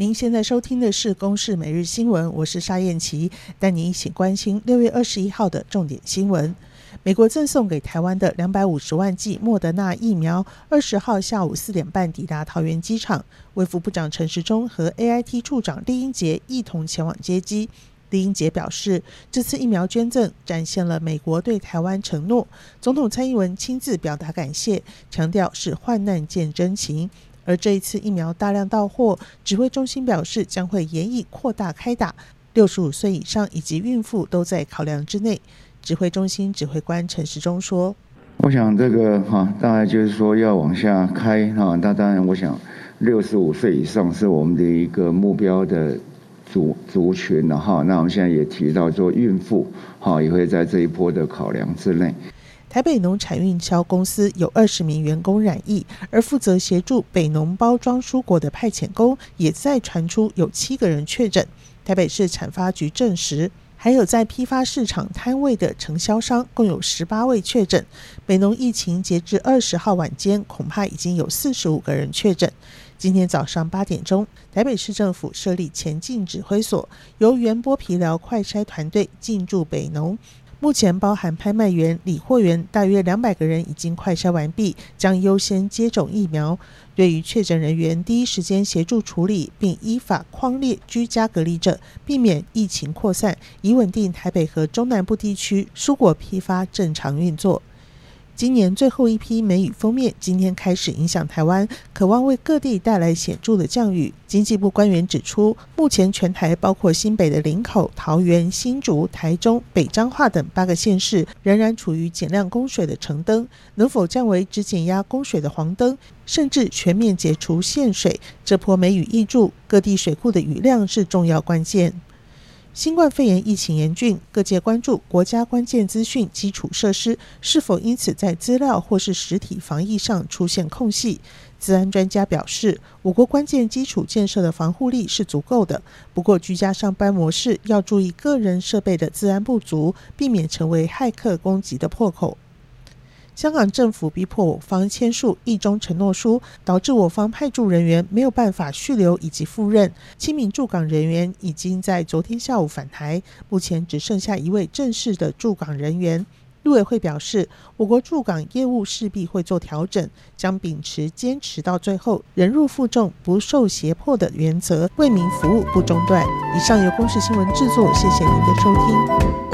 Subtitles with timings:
[0.00, 6.56] 您现在收听的是《公视每日新闻》，我是沙燕琪，带您一起关心六月二十一号的重点新闻。
[7.02, 17.68] 美国赠送给台湾的两百五十万剂莫德纳疫苗，二十号下午四点半抵达桃园机场，卫福部长陈时中和 AIT 处长酈英杰一同前往接机。
[18.10, 22.48] 酈英杰表示，这次疫苗捐赠展现了美国对台湾承诺。
[22.80, 27.10] 总统蔡英文亲自表达感谢，强调是患难见真情。
[27.50, 32.14] 而这一次疫苗大量到货，指挥中心表示将会研议扩大开打，
[32.54, 35.40] 六十五岁以上以及孕妇都在考量之内。
[35.82, 37.96] 指挥中心指挥官陈时中说
[38.38, 42.56] ：“我想这个哈，大概就是说要往下开哈，那当然我想
[43.00, 45.98] 六十五岁以上是我们的一个目标的
[46.52, 47.82] 族族群了哈。
[47.82, 49.66] 那我们现在也提到说孕妇
[49.98, 52.14] 哈也会在这一波的考量之内。”
[52.70, 61.44] 台北农产运销公司有二十名员工染疫，而负责协助北农包装蔬果的派遣工也在传出有七个人确诊。
[61.84, 67.84] 台北市产发局证实，还有在批发市场摊位的承销商共有十八位确诊。
[68.24, 72.52] 北农疫情截至二十号晚间，恐怕已经有四十五个人确诊。
[72.96, 80.16] 今天早上八点钟，台北市政府设立前进指挥所，由原剥皮疗快筛团队进驻北农。
[80.62, 86.58] 目前包含拍卖员、理货员，大约两百个人已经快筛完毕，将优先接种疫苗。
[86.94, 97.62] 对于确诊人员，第一时间协助处理，并依法框列居家隔离者，避免疫情扩散，以稳定台北和中南部地区蔬果批发正常运作。
[98.40, 104.14] 今年最后一批梅雨锋面今天开始影响台湾，可望为各地带来显著的降雨。
[104.26, 118.18] 经济部官员指出，目前全台包括新北的林口、桃园、新竹、台中、北彰化等八个县市，仍然处于减量供水的橙灯，能否降为只减压供水的黄灯，甚至全面解除限水？
[118.42, 121.92] 这波梅雨挹注，各地水库的雨量是重要关键。
[122.80, 131.20] 新冠肺炎疫情严峻，各界关注国家关键资讯基础设施是否因此在资料或是实体防疫上出现空隙。
[131.60, 135.82] 治安专家表示，我国关键基础建设的防护力是足够的，
[136.14, 142.38] 不过居家上班模式要注意个人设备的资安不足，避免成为骇客攻击的破口。
[143.40, 149.90] 香港政府逼迫我方签署一中承诺书，导致我方派驻人员没有办法续留以及赴任。
[150.18, 156.26] 七名驻港人员已经在昨天下午返台，目前只剩下一位正式的驻港人员。
[156.64, 166.22] 陆委会表示，我国驻港业务势必会做调整，将秉持坚持到最后、忍辱负重、不受胁迫的原则，为民服务不中断。
[166.54, 169.49] 以上由公视新闻制作，谢谢您的收听。